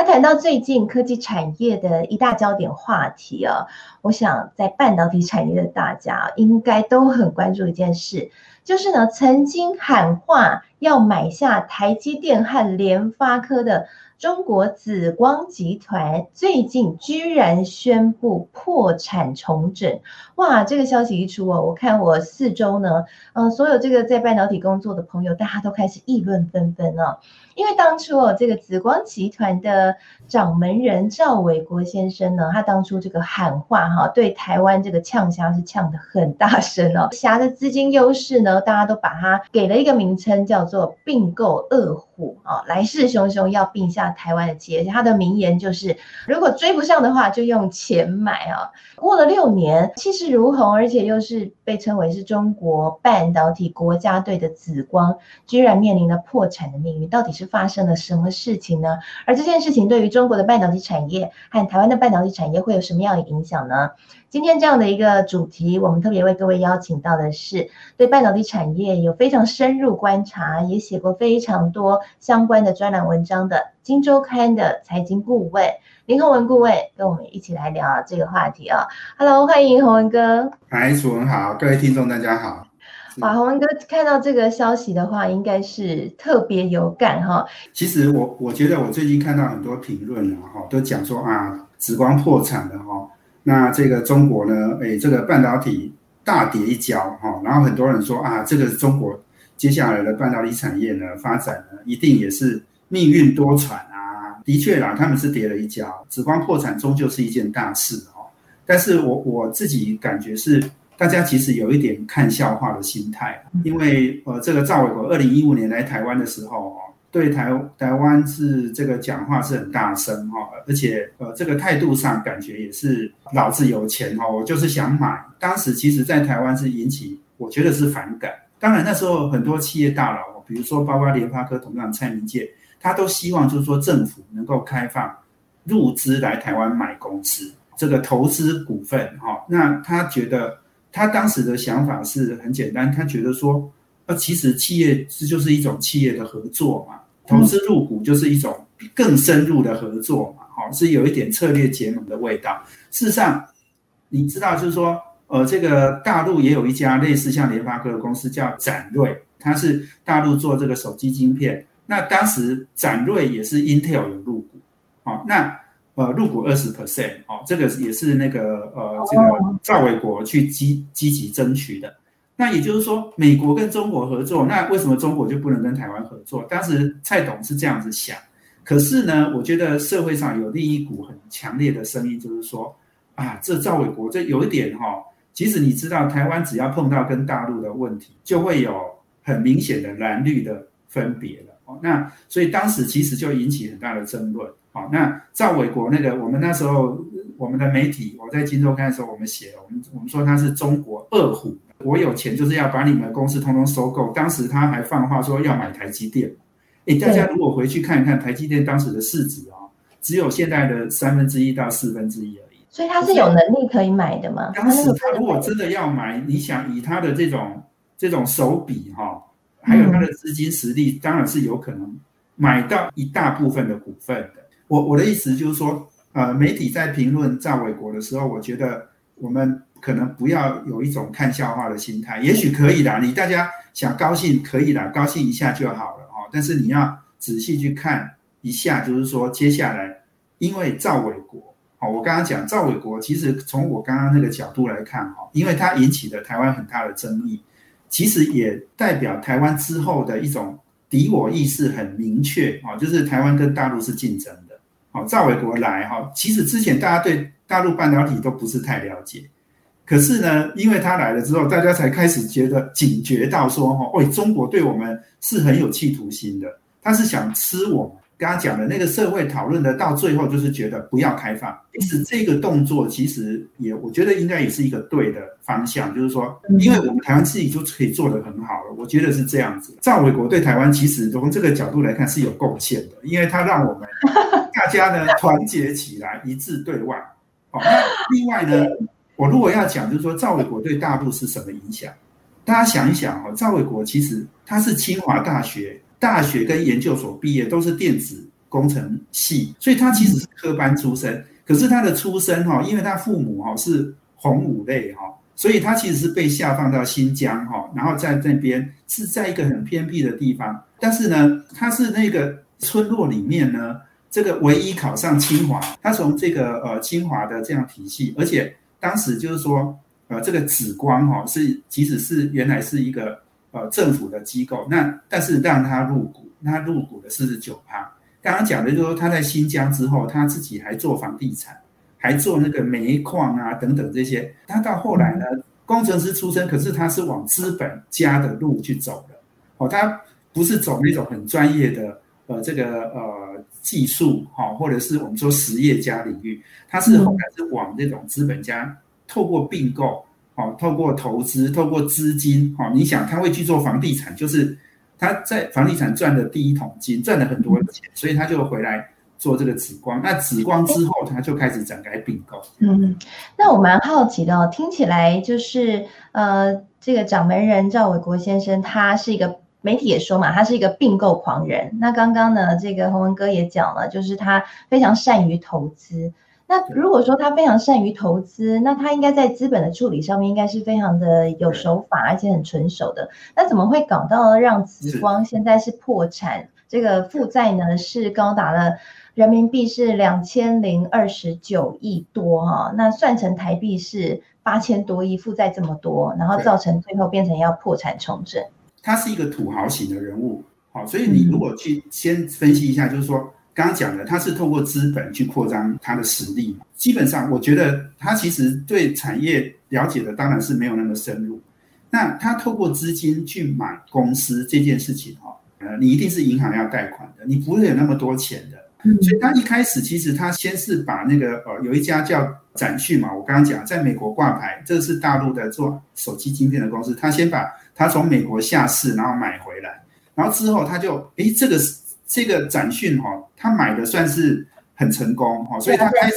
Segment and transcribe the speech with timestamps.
[0.00, 3.66] 那谈到最近科技产业的一大焦点话题啊，
[4.00, 8.30] 我想在半导体产业的大家应该都很关注一件事，
[8.62, 13.88] 就是呢，曾经喊话要买下台积电和联发科的。
[14.18, 20.00] 中国紫光集团最近居然宣布破产重整，
[20.34, 20.64] 哇！
[20.64, 27.20] 这个消息一出哦，我看我四周呢，呃，所有这个在半导体工作的朋友，大家都开始议论纷纷啊。
[27.54, 29.94] 因为当初哦，这个紫光集团的
[30.26, 41.94] 掌门人赵伟国先生呢，他当初这个喊话哈，对台湾这个呛虾是呛得很大声哦， 虾的资金优势呢，大家都把它给了一个名称，叫做并购二
[42.42, 44.08] 啊，来势汹汹要并下。
[44.18, 48.72] 台湾的企业，他的名言就是：如果追不上的话，就用钱买啊！
[48.96, 57.08] 过了六年，气势如虹，而且又是被称为是中国半导体国家队的紫光，居然面临了破产的命运。
[57.08, 58.98] 到底是发生了什么事情呢？
[59.26, 63.90] 而这件事情对于中国的半导体产业和台湾的半导体产业会有什么样的影响呢？
[64.30, 75.64] 今天这样的一个主题，我们特别为各位邀请到的是对半导体产业有非常深入观察，也写过非常多相关的专栏文章的《金周刊》的财经顾问
[76.06, 78.86] 林宏文顾问，跟我们一起来聊这个话题啊。
[79.18, 80.50] Hello，欢迎宏文哥。
[80.70, 82.66] 嗨，楚文好，各位听众大家好。
[83.20, 87.44] 哇，宏文哥看到这个消息的话，应该是特别有感哈。
[87.72, 93.08] 其实我我觉得我最近看到很多评论啊，哈，都讲说啊，紫光破产了哈。
[93.42, 94.76] 那这个中国呢？
[94.80, 99.18] 诶，这个半导体大跌一跤哈，然后很多人说啊，这个中国
[99.58, 104.40] 接下来的半导体产业呢，发展呢，一定也是命运多舛啊。
[104.44, 108.24] 的确啦，他们是跌了一跤，紫光破产终究是一件大事哦。
[108.64, 110.62] 但是我我自己感觉是，
[110.96, 116.76] 大家其实有一点看笑话的心态，因为呃，这个赵伟国二零一五年来台湾的时候哦
[117.10, 125.18] 对台台湾是这个讲话是很大声哈，而且呃这个态度上感觉也是老子有钱哦，我就是想买。
[125.38, 128.30] 当时其实在台湾是引起我觉得是反感。
[128.58, 132.48] 当然那时候很多企业大佬，比如说包括联发科董事长蔡明介，
[132.80, 135.14] 他都希望就是说政府能够开放
[135.64, 139.44] 入资来台湾买公司，这个投资股份哈。
[139.48, 140.58] 那他觉得
[140.92, 143.70] 他当时的想法是很简单，他觉得说。
[144.10, 148.58] 那其实企业这就是一种企业的合作嘛，投资入股就是一种
[148.94, 152.58] 更深入的合作嘛，好，是有一点策略结盟的味道。
[152.90, 153.44] 事实上，
[154.08, 154.98] 你知道就是说，
[155.28, 161.64] 呃，这个大陆也有一家类似像联发科的公司叫展锐，它是大陆做这个手机晶片。
[161.86, 164.58] 那当时展锐也是 Intel 有入股，
[165.04, 165.58] 好，那
[165.94, 171.94] 呃入股二十 percent，哦，这个也是那个呃这个赵伟国去积积极争取的。
[172.36, 176.44] 那也就是说，美国跟中国合作，那为什么中国就不能跟台湾合作？
[176.48, 178.16] 当时蔡董是这样子想。
[178.62, 182.76] 可是呢，我觉得社会上有另一股很强烈的声音，就是说，
[183.14, 185.02] 啊，这赵伟国这有一点哈，
[185.38, 188.74] 其实你知道，台湾只要碰到跟大陆的问题，就会有
[189.22, 191.54] 很明显的蓝绿的分别了。
[191.64, 194.50] 哦，那所以当时其实就引起很大的争论。
[194.72, 197.00] 好，那赵伟国那个，我们那时候
[197.36, 201.56] 我们的媒体，我在金周刊的时候，我们写了，我们我们说他是中国二虎。
[201.84, 204.10] 我有钱就是要把你们的公司通通收购。
[204.10, 206.28] 当时他还放话说要买台积电。
[206.86, 209.70] 哎，大家如果回去看一看台积电当时的市值啊，
[210.02, 212.36] 只有现在的三分之一到四分之一。
[212.78, 214.52] 所以他是有能力可以买的吗？
[214.54, 217.60] 当时他如果真的要买，你想以他的这种
[217.96, 219.20] 这种手笔哈，
[219.62, 221.98] 还有他的资金实力，当然是有可能
[222.36, 224.34] 买到一大部分的股份的。
[224.68, 228.86] 我我的意思就是说，呃，媒体在评论赵伟国的时候，我觉得
[229.16, 229.60] 我们。
[229.80, 236.26] 可能不要有一种看笑话的心态，也许可以啦，你大家想高兴可以啦，高兴一下就好了哦。
[236.32, 238.10] 但是你要仔细去看
[238.40, 239.96] 一下，就是说接下来，
[240.38, 241.47] 因为赵伟国，
[241.80, 247.40] 好，我刚刚讲赵伟国，其实从我刚刚那个角度来看，哈，因为它引起了台湾很大的争议，
[247.88, 250.58] 其实也代表台湾之后的一种
[250.90, 254.58] 敌我意识很明确，哦，就是台湾跟大陆是竞争的，
[254.90, 259.22] 好，赵伟国来，哈，其实之前大家对大陆半导体都不是太了解。
[259.86, 267.92] 可是呢，因为他来了之后，大家才开始觉得警觉到说，哈，喂，中国对我们是很有企图心的，他是想吃我们。
[268.18, 271.56] 刚刚讲的那个社会讨论的，到最后就是觉得不要开放。
[271.74, 279.72] 因此这个动作其实也，我觉得应该也是一个对的方向，就是说，因为我们台湾自己就可以做得很好了，我觉得是这样子。
[279.80, 283.88] 赵伟国对台湾其实从这个角度来看是有贡献的，因为他让我们
[284.52, 286.96] 大家呢团结起来，一致对外。
[287.50, 287.70] 好，那
[288.10, 288.66] 另外呢，
[289.14, 291.92] 我如果要讲，就是说赵伟国对大陆是什么影响？
[292.44, 295.80] 大家想一想哈，赵伟国其实他是清华大学。
[295.98, 301.24] 大学跟研究所毕业都是电子工程系，所以他其实是科班出身。
[301.44, 305.02] 可是他的出身哈，因为他父母哈是红五类哈，
[305.34, 310.62] 所以他其实是被下放到新疆哈，然后在那边是在一个很偏僻的地方。
[310.78, 313.76] 但是呢，他是那个村落里面呢，
[314.10, 315.58] 这个唯一考上清华。
[315.82, 319.76] 他从这个呃清华的这样体系，而且当时就是说
[320.08, 323.18] 呃这个紫光哈是即使是原来是一个。
[323.50, 327.90] 呃，政府的机构，那但是让他入股，他入股的四十九趴。
[328.20, 331.56] 刚刚讲的就是说他在新疆之后，他自己还做房地产，
[331.96, 334.30] 还做那个煤矿啊等等这些。
[334.46, 335.24] 他到后来呢，
[335.64, 339.14] 工程师出身，可是他是往资本家的路去走的。
[339.56, 339.98] 哦，他
[340.34, 350.04] 不是走那种很专业的呃这个呃技术哈，或者是我们说实业家领域，他是后来是往这种资本家透过并购。
[350.38, 354.56] 哦，透过投资，透过资金，哦，你想他会去做房地产，就是
[354.96, 358.86] 他在房地产赚的第一桶金，赚了很多钱，所以他就回来
[359.18, 360.00] 做这个紫光。
[360.00, 362.40] 那紫光之后，他就开始展开并购。
[362.60, 362.96] 嗯，
[363.36, 371.76] 那我蛮好奇的哦，听起来就是呃，这个掌门人赵伟国先生，他是一个媒体也说嘛，他是一个并购狂人。
[371.80, 376.12] 那刚刚呢，这个洪文哥也讲了，就是他非常善于投资。
[376.50, 383.10] 那如果说他非常善于投资，那他应该在资本的处理上面应该是非常的有手法，而且很纯熟的。
[383.36, 386.48] 那怎么会搞到让紫光现在是破产？
[386.66, 388.78] 这个负债呢是高达了
[389.12, 398.42] 人民币是两千零二十九亿多哈，那算成台币是八千多亿，负债这么多，然后造成最后变成要破产重整。
[398.82, 400.42] 他是一个土豪型的人物，
[400.72, 403.34] 好，所以你如果去先分析一下，就是说。
[403.58, 406.56] 刚刚讲的，他是透过资本去扩张他的实力。
[406.76, 411.40] 基本上，我觉得他其实对产业了解的当然是没有那么深入。
[411.90, 418.58] 那他透过资金去买公司这件事情，哈，呃，你一定是银行要贷款的，你不会有那么多钱的。
[419.02, 427.44] 所以他一开始其实他先是把那个呃，有一家叫展讯嘛，我刚刚讲在美国挂牌，这是大陆的做手机晶片的公司，他先把
[427.74, 429.82] 他从美国下市，然后买回来，
[430.14, 431.87] 然后之后他就，诶，这个是。
[432.08, 434.44] 这个展讯哈，他买的算是
[434.74, 436.16] 很成功哈，所以他开始，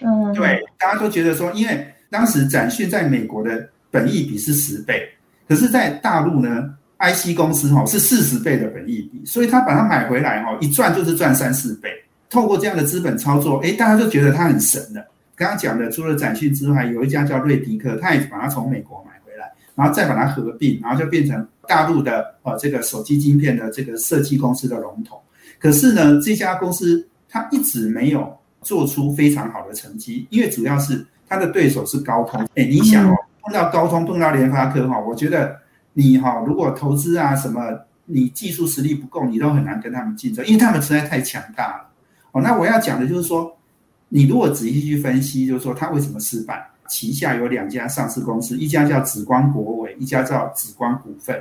[0.00, 5.06] 嗯，对，大家都觉得说，因为当时展讯在美国的本益比是十倍，
[5.46, 11.90] 可是，在大陆呢，IC 公司哈是四十倍的本益比，所以他把它买回来哈，一赚就是赚三四倍。
[12.30, 15.06] 透过这样的资本操作，诶，大家就觉得他很神了。
[15.36, 19.12] 刚刚讲的，除了展讯之外，有一家叫瑞迪克，他也把它从美国买
[19.74, 21.46] 然后再把它合并，然后就变成。
[21.66, 25.18] 大陆的呃，这个手机晶片的这个设计公司的龙头，
[25.58, 28.30] 可是呢，这家公司它一直没有
[28.60, 32.38] 做出非常好的成绩，因为主要是它的对手是高通。
[32.54, 35.56] 哎，你想哦，碰到高通，碰到联发科哈，我觉得
[35.94, 37.62] 你哈，如果投资啊什么，
[38.04, 41.88] 你技术实力不够，你都很难跟他们竞争，因为他们实在太强大了。
[42.32, 43.50] 哦，那我要讲的就是说，
[44.10, 51.36] 你如果仔细去分析，就是说它为什么失败，旗下有两家上市公司，一家叫紫光国伟，一家叫紫光股份。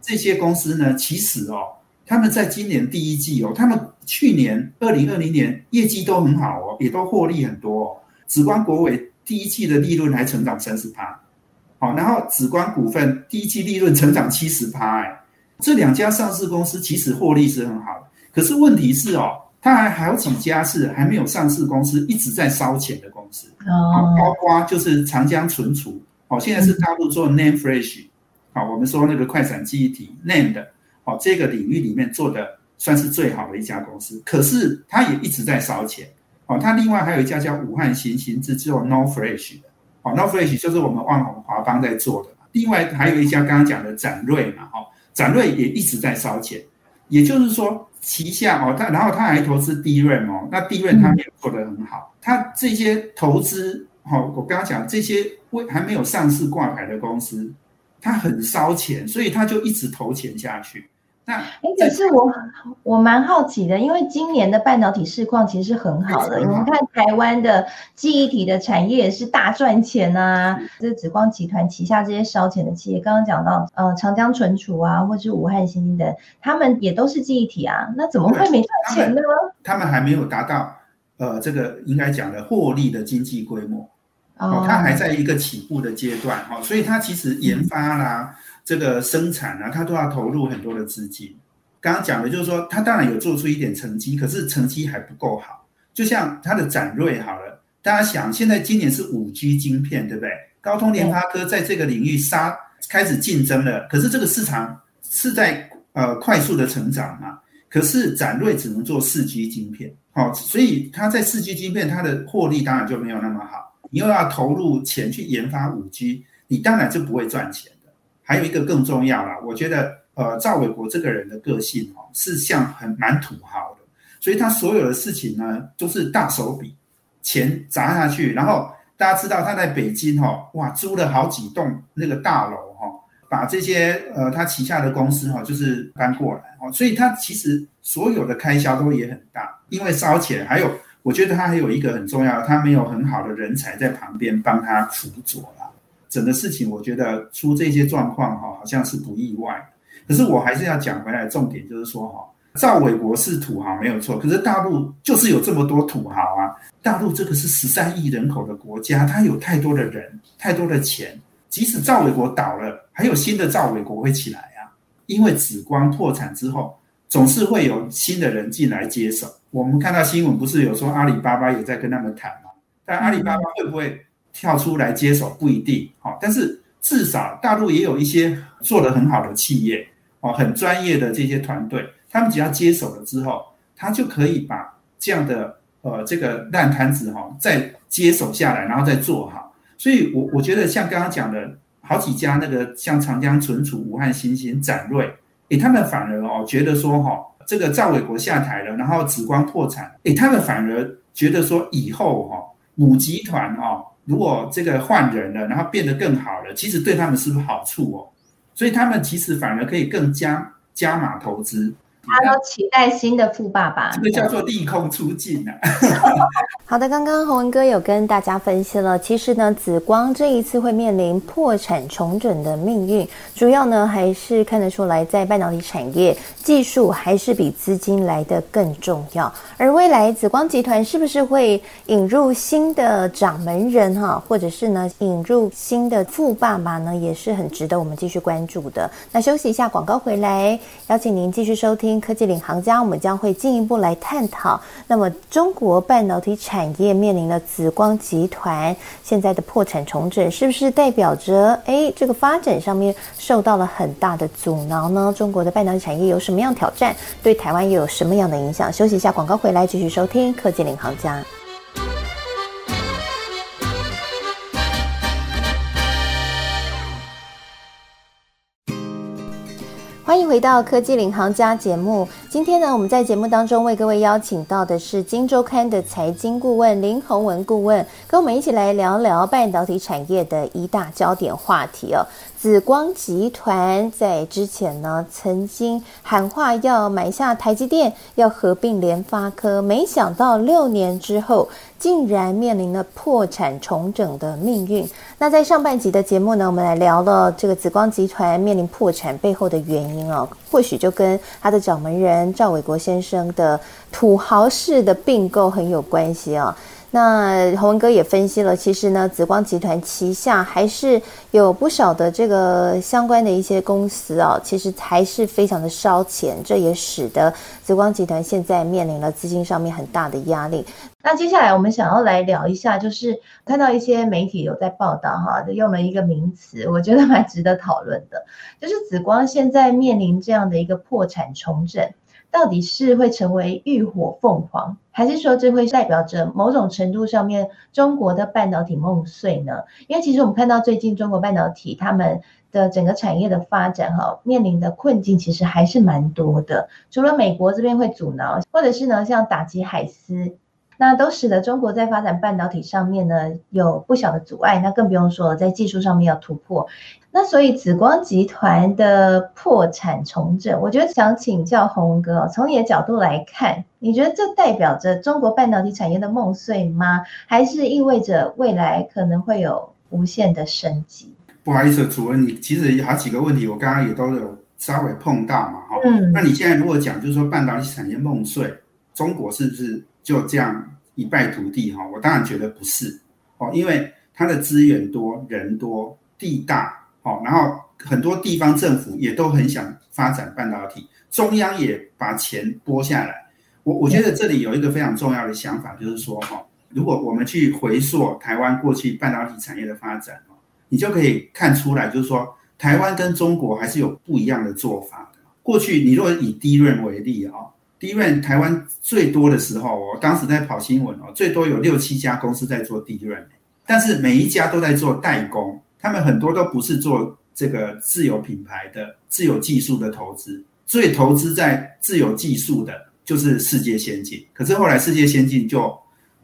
[0.00, 1.62] 这些公司呢，其实哦，
[2.06, 7.96] 他们在今年第一季哦，他们去年二零二零年业绩都很好哦，也都获利很多哦。
[8.26, 11.20] 紫光国伟第一季的利润还成长三十趴，
[11.78, 15.20] 好，然后紫光股份第一季利润成长七十趴，哎，
[15.60, 23.48] 这两家上市公司其实获利是很好的，可是问题是哦，它还还有几家是还没有上市公司一直在烧钱的公司。
[23.66, 28.04] 哦，包括就是长江存储，哦，现在是大陆做 NAND Flash。
[28.72, 30.60] 我们说那个快闪记忆体 NAND，
[31.04, 36.04] 哦，这个领域里面做的算是最好的一家公司，可是它也一直在烧钱，
[36.46, 39.68] 哦，它另外还有一家叫武汉新兴是做 NOR Flash 的，
[40.02, 44.82] 哦，NOR Flash 就是我们万宏华邦在做的，另外还有一家刚刚讲的展锐嘛，哦，
[45.14, 46.60] 展锐也一直在烧钱，
[47.10, 57.52] 也就是说旗下哦，他然后他还投资 D 润哦，那 D 润他也做得很好，他这些投资，哦，我刚刚讲这些未还没有上市挂牌的公司。
[58.00, 60.88] 他很烧钱，所以他就一直投钱下去。
[61.28, 62.32] 那哎，可是我
[62.82, 66.38] 我蛮好奇的，因为今年的半导体市况其实是很好的。
[66.38, 79.20] 你们看台湾的记忆体的产业也是大赚钱啊，这紫光集团旗下这些烧钱的企业，刚刚讲到呃长江存储啊，或者是武汉新兴等，他们也都是记忆体啊，那怎么会没赚钱呢？
[79.62, 80.74] 他们，还没有达到
[81.18, 83.86] 呃这个应该讲的获利的经济规模
[84.38, 88.34] 哦，他还在一个起步的阶段哈，所以他其实研发啦。
[88.34, 91.34] 嗯这个生产啊，他都要投入很多的资金。
[91.80, 95.66] 刚刚讲的就是说，他当然有做出一点成绩，可是成绩还不够好。
[95.94, 100.30] 就像他的展锐好了，大家想，现在今年是五 G 晶片，对不对？
[100.60, 102.54] 高通、联发科在这个领域杀
[102.90, 107.38] 开始竞争了，可是这个市场是在呃快速的成长嘛。
[107.70, 113.74] 可是展锐只能做四 G 晶片，好，所以他在四 G 晶片，它的获利当然就没有那么好。
[113.88, 117.72] 你又要投入钱去研发五 G，你当然就不会赚钱。
[118.28, 123.80] 还有一个更重要啦，我觉得，呃，赵伟国这个人的个性哦，是像很蛮土豪的，
[124.20, 126.76] 所以他所有的事情呢，都是大手笔，
[127.22, 132.86] 钱砸下去，然后大家知道他在北京哈，哇，租了好几栋那个大楼哈，
[133.30, 140.70] 把这些呃他旗下的公司哈，就是搬过来哦，所以他其实所有的开销都也很大，因为烧钱，还有
[141.02, 145.50] 我觉得他还有一个很重要，他没有很好的人才在旁边帮他辅佐。
[146.08, 149.54] 整个事情，我觉得出这些状况哈，好像是不意外。
[150.06, 152.24] 可是我还是要讲回来，重点就是说哈，
[152.54, 156.56] 赵伟国是土豪没有错，可是大陆就是有这么多土豪啊。
[156.80, 161.18] 大陆这个是十三亿人口的国家，它有太多的人，太多的钱。
[161.50, 164.72] 即使赵伟国倒了，还有新的赵伟国会起来啊。
[165.06, 169.26] 因为紫光破产之后，总是会有新的人进来接手。
[169.50, 172.50] 我们看到新闻不是有说阿里巴巴也在跟他们谈吗？
[172.84, 173.98] 但阿里巴巴会不会？
[174.38, 179.84] 跳出来接手不一定好，但是至少大陆也有一些做得很好的企业
[180.20, 189.52] 哦，很专业的这些团队，他们只要接手了之后，他就可以把这样的呃这个烂摊子哈再接手下来，然后再做好。
[189.76, 195.12] 所以我我觉得像刚刚讲的好几家那个像长江存储、武汉新兴、展锐，
[195.48, 202.36] 诶，他们反而哦觉得说哈，这个赵伟国下台了，然后紫光破产，诶，他们反而觉得说以后哈
[202.76, 203.84] 母集团哈。
[204.08, 208.08] 如果这个换人了，然后变得更好了，其实对他们是不是好处哦？
[208.54, 211.72] 所以他们其实反而可以更加加码投资。
[212.06, 215.52] 他都期待新的富爸爸，这个叫做利空出尽啊。
[216.64, 229.32] 好的，刚刚洪文哥有跟大家分析了，其实呢，紫光这一次会面临破产重整的命运，主要呢还是看得出来，在半导体产业技术还是比资金来得更重要。
[229.56, 238.90] 而未来紫光集团是不是会引入新的掌门人哈，或者是呢引入新的富爸爸呢，也是很值得我们继续关注的。
[239.10, 241.97] 那休息一下，广告回来，邀请您继续收听。
[242.00, 244.60] 科技领航家，我们将会进一步来探讨。
[244.86, 255.14] 那么，中国半导体产业面临的紫光集团现在的破产重整，是不是代表着诶这个发展上面受到了很大的阻挠呢？
[255.16, 256.94] 中国的半导体产业有什么样挑战？
[257.22, 258.72] 对台湾又有什么样的影响？
[258.72, 261.22] 休息一下，广告回来继续收听科技领航家。
[270.08, 272.08] 欢迎回到科技领航家节目。
[272.30, 282.04] 今天呢，我们在节目当中为各位邀请到的是《金周刊》的财经顾问林宏文顾问，跟我们一起来聊聊半导体产业的一大焦点话题哦。
[282.38, 294.86] 紫光集团在之前呢，曾经喊话要买下台积电，要合并联发科，没想到六年之后，竟然面临了破产重整的命运。
[295.16, 303.58] 那在上半集的节目呢，我们来聊了这个紫光集团面临破产背后的原因哦，或许就跟他的掌门人赵伟国先生的
[303.92, 306.54] 土豪式的并购很有关系哦。
[306.90, 311.00] 那洪文哥也分析了，其实呢，紫光集团旗下还是
[311.32, 317.30] 有不少的这个相关的一些公司啊，其实还是非常的烧钱，这也使得
[317.62, 320.64] 紫光集团现在面临了资金上面很大的压力。
[321.02, 328.24] 那接下来我们想要来聊一下，就是看到一些媒体有在报道哈，用了一个名词，我觉得蛮值得讨论的，
[328.60, 331.86] 就是紫光现在面临这样的一个破产重整。
[332.30, 339.64] 到底是会成为浴火凤凰，还是说这会代表着某种程度上面中国的半导体梦碎呢？
[339.86, 342.20] 因为其实我们看到最近中国半导体他们
[342.52, 346.68] 的整个产业的发展哈，面临的困境其实还是蛮多的。
[346.90, 350.36] 除了美国这边会阻挠，或者是呢像打击海思，
[350.78, 356.66] 那都使得中国在发展半导体上面呢有不小的阻碍，那更不用说在技术上面要突破。
[357.10, 367.02] 那所以紫光集团的破产重整，我觉得想请教洪文哥，从你的角度来看，你觉得这代表着中国半导体产业的梦碎吗？
[367.26, 371.12] 还是意味着未来可能会有无限的升级？
[371.42, 375.76] 不好意思，主任，你其实有好几个问题，我刚刚也都有稍微碰到嘛，哈。
[375.84, 376.12] 嗯。
[376.12, 378.52] 那你现在如果讲，就是说半导体产业梦碎，
[378.94, 381.72] 中国是不是就这样一败涂地？
[381.72, 383.00] 哈，我当然觉得不是，
[383.38, 386.76] 哦，因为它的资源多、人多、地大。
[387.02, 393.14] 哦，然后很多地方政府也都很想发展半导体，中央也把钱拨下来。
[393.62, 400.20] 我我觉得这里有一个非常重要的想法，就是说哈，如果我们去回溯台湾过去半导体产业的发展，
[400.68, 402.28] 你就可以看出来，就是说
[402.58, 405.20] 台湾跟中国还是有不一样的做法的。
[405.42, 407.32] 过去你如果以 DRAM 为例啊
[407.80, 413.24] ，DRAM 台湾最多的时候，我当时在跑新闻哦，最多有六七家公司在做 DRAM，
[413.66, 415.60] 但是每一家都在做代工。
[415.80, 424.20] 他们很多都不是做这个自有品牌的、自有技术的投资，所以投资在自有技术的，就是世界先进。
[424.34, 425.72] 可是后来世界先进就，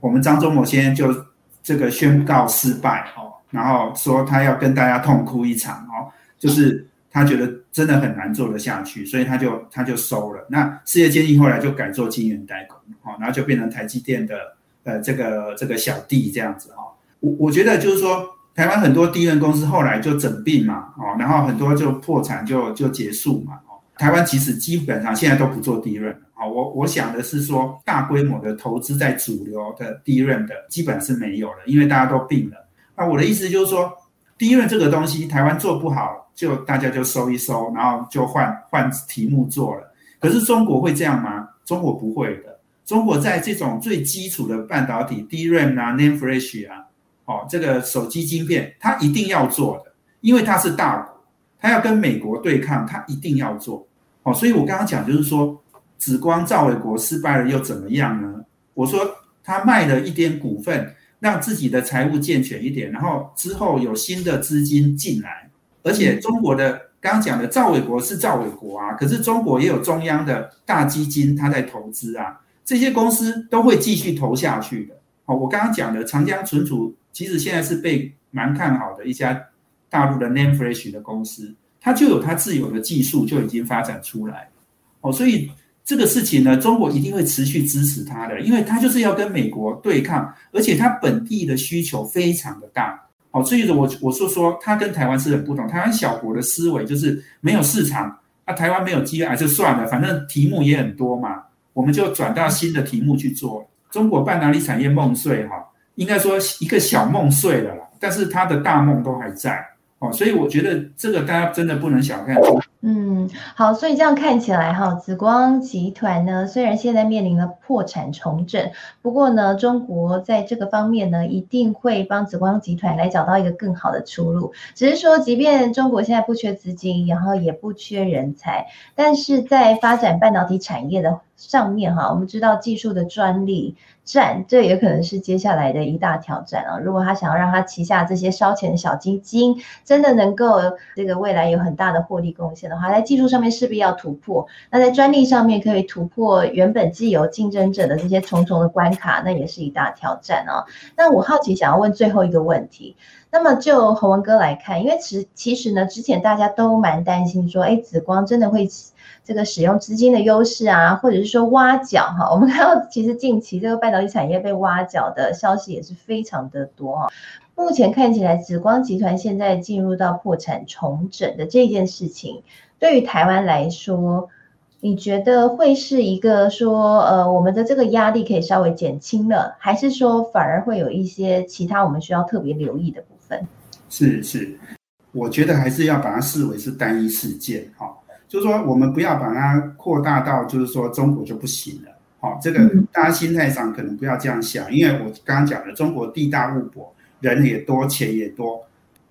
[0.01, 1.25] 我们张忠谋先生就
[1.63, 10.47] 这个宣告失败哦，然后说他要跟大家痛哭一场哦，就是他觉得真的很难做得下去，所以他就他就收了。
[10.49, 14.37] 那世界先进后来就改做晶圆代工，哦，然后就变成台积电的
[14.85, 16.89] 呃这个这个小弟这样子哦。
[17.21, 18.31] 我我觉得就是说。
[18.57, 32.69] 台湾很多 DRAM 公司后来就整并嘛，哦，然后很多就破产就就结束嘛，哦，台湾其实基本上现在都不做 DRAM，哦，我我想的是说大规模的投资在主流的 DRAM 的基本是没有了，因为大家都病了。
[32.97, 33.93] 那我的意思就是说
[34.39, 39.93] ，DRAM 这个东西台湾做不好，就大家就收一收，然后就换换题目做了。
[40.19, 41.49] 可是中国会这样吗？
[41.65, 46.85] 中国不会的，中国在这种最基础的半导体 DRAM 啊，NAND Flash 啊。
[47.27, 51.25] 哦，这个手机晶片，它一定要做的，因为它是大国，
[51.59, 53.87] 它要跟美国对抗，它一定要做。
[54.25, 55.59] 哦，所以我刚刚讲就是说，
[55.97, 58.45] 紫光赵伟国失败了又怎么样呢？
[58.75, 59.01] 我说
[59.43, 65.49] 他卖了一点股份，让自己的财务健全一点，然后之后有新的资金进来，
[65.83, 74.95] 而且中国的刚刚讲的赵伟国是赵伟国啊，可是中国也有中央的大基金，他在投资啊，这些公司都会继续投下去的。
[75.25, 76.95] 哦，我刚刚讲的长江存储。
[77.11, 79.41] 其实现在是被蛮看好的一家
[79.89, 84.51] 大陆的 Name Fresh 的公司，它就有它自有的技术就已经发展出来，
[85.01, 85.51] 哦，所以
[85.85, 92.99] 这个事情呢，中国一定会持续支持它的，因为它就是要跟美国对抗，而且它本地的需求非常的大，
[93.33, 101.43] 哦，所以我我说说它跟台湾是很不同，台湾小国的思维就是没有市场，啊，台湾没有机会，还是算了，反正题目也很多嘛，
[101.73, 103.69] 我们就转到新的题目去做。
[103.91, 105.55] 中国半导体产业梦碎哈。
[105.97, 109.65] 应该说一个小梦碎了啦，但是他的大梦都还在
[110.01, 112.35] 哦，所以我觉得这个大家真的不能小看。
[112.87, 124.53] 嗯，好，所以这样看起来哈，紫光集团呢，虽然现在面临了破产重整，不过呢，中国在这个方面呢，一定会帮紫光集团来找到一个更好的出路。
[124.75, 133.77] 只是说，即便中国现在不缺资金，然后也不缺人才，但是在发展半导体产业的上面哈，我们知道技术的专利。
[134.05, 136.79] 战，这也可能是接下来的一大挑战啊！
[136.79, 140.61] 如果他想要让他旗下这些烧钱的小基金真的能够
[140.95, 144.47] 这个未来有很大的获利贡献的话，在技术上面势必要突破。
[144.71, 150.65] 那在专利上面可以突破原本既有竞争者的这些重重的关卡，那也是一大挑战啊！
[150.97, 152.97] 那我好奇想要问最后一个问题，
[153.31, 158.69] 那么就宏文哥来看，因为其其实呢，之前大家都蛮担心说，哎，紫光真的会。
[159.25, 167.09] 这个使用资金的优势啊，或者是说挖角哈，我们看到其实近期这个半导体产业被挖角的消息也是非常的多哈。
[167.55, 172.43] 目前看起来，紫光集团现在进入到破产重整的这件事情，
[172.79, 174.29] 对于台湾来说，
[174.81, 183.47] 你觉得会是一个说呃，我们的这个压力可以稍微减轻了，还是说反而会有一些其他我们需要特别留意的部分？
[183.89, 184.59] 是是，
[185.13, 187.97] 我觉得还是要把它视为是单一事件哈。
[188.29, 191.91] 就是说，我们不要把它扩大到，就是说中国就不行了。
[192.19, 198.61] 好，这个大家心态上可能不要这样想，因为我刚刚讲的，中国地大物博，人也多，钱也多。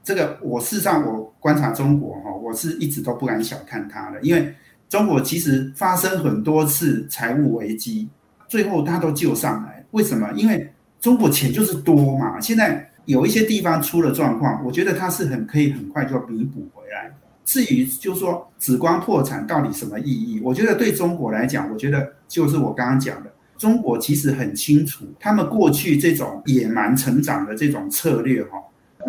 [0.03, 4.53] 这个我事实上我观察中国哈，我是一直都不敢小看它的，因为
[4.89, 8.09] 中国其实发生很多次财务危机，
[8.47, 9.85] 最后它都救上来。
[9.91, 10.29] 为什么？
[10.35, 10.67] 因为
[10.99, 12.39] 中国钱就是多嘛。
[12.41, 17.11] 现在有一些地方出了状况，我觉得它是很可以很快就弥补回来。
[17.45, 20.39] 至于就是说紫光破产到底什么意义？
[20.43, 28.57] 我觉得对中国来讲，我觉得就是我刚刚讲的，中国其实很清楚，他们过去这种野蛮成长的这种策略哈，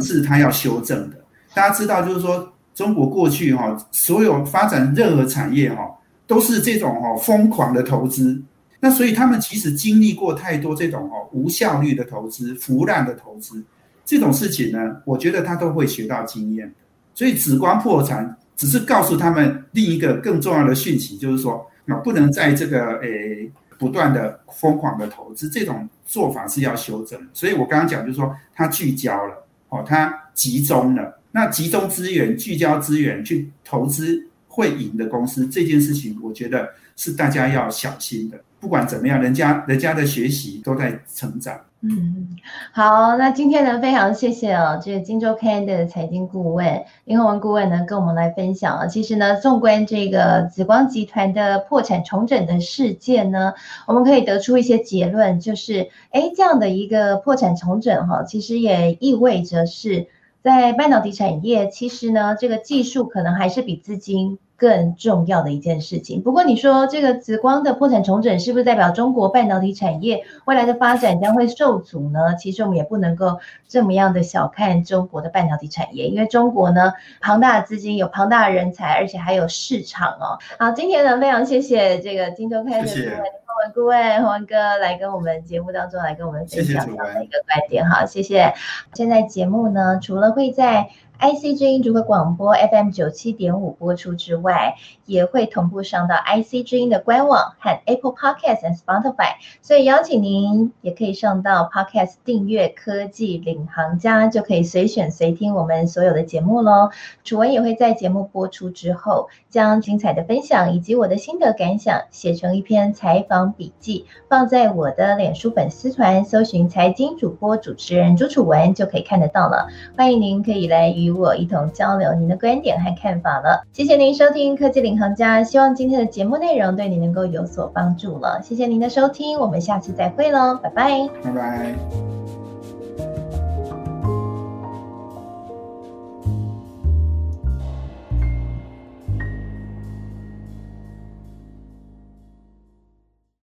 [0.00, 1.16] 是他要修正的。
[1.54, 5.88] 大家知道，就是说中国过去哈，所有发展任何产业哈，
[6.26, 8.42] 都是这种哈疯狂的投资。
[8.80, 13.64] 那所以他们其实经历过太多这种哈无效率的投资、腐烂的投资
[14.04, 16.70] 这种事情呢，我觉得他都会学到经验。
[17.14, 23.50] 所以紫光破产只是告诉他们另一个更重要的讯息，就是说那，不能在这个诶。
[23.76, 27.20] 不断的疯狂的投资，这种做法是要修正。
[27.34, 29.34] 所以我刚刚讲，就是说它聚焦了，
[29.68, 31.20] 哦，它集中了。
[31.32, 38.40] 那集中资源、聚焦资源去投资会赢的公司，这件事情，我觉得是大家要小心的。
[38.60, 41.60] 不管怎么样，人家人家的学习都在成长。
[41.86, 42.28] 嗯，
[42.72, 48.86] 好，那今天呢，非常谢谢哦，这个《荆州 Kand》的财经顾问林宏文顾问呢，跟我们来分享啊。
[48.86, 53.52] 其实呢，纵观这个紫光集团的破产重整的事件呢，
[53.86, 60.06] 我们可以得出一些结论，就是，哎，这样的一个破产重整哈，其实也意味着是
[60.44, 64.38] 在半导体产业，其实呢，这个技术可能还是比资金。
[64.56, 66.22] 更重要的一件事情。
[66.22, 72.36] 不过你说这个紫光的破产重整，是不是代表中国半导体产业未来的发展将会受阻呢？
[72.36, 80.38] 其实我们也不能够这么样的小看中国的半导体产业，因为中国呢，庞大的资金，有庞大的人才，而且还有市场哦。
[80.56, 82.80] 好，今天呢，非常谢谢这个金周开
[83.62, 87.88] 文顾问宏文哥来跟我们节目当中来跟我们分享这样的一个观点。
[87.88, 88.54] 好，谢谢。
[88.94, 90.90] 现在节目呢，除了会在
[91.24, 94.74] IC 之音主客广播 FM 九七点五播出之外，
[95.06, 106.90] 也会同步上到 IC 之音的官网和 Apple Podcast 和 Spotify，所以邀请您也可以上到 Podcast 订阅科技领航家，就可以随选随听我们所有的节目喽。
[107.24, 119.68] 楚文也会在节目播出之后，将精彩的分享以及我的心得感想写成一篇采访笔记，放在我的脸书粉丝团，搜寻财经主播主持人朱楚文就可以看得到了。
[119.96, 123.64] 欢迎您可以来与我一同交流您的观点和看法了。
[123.72, 128.40] 谢谢您收听科技领航家，希望今天的节目内容对你能够有所帮助了。
[128.42, 132.43] 谢谢您的收听，我们下次再会喽，拜拜，拜拜。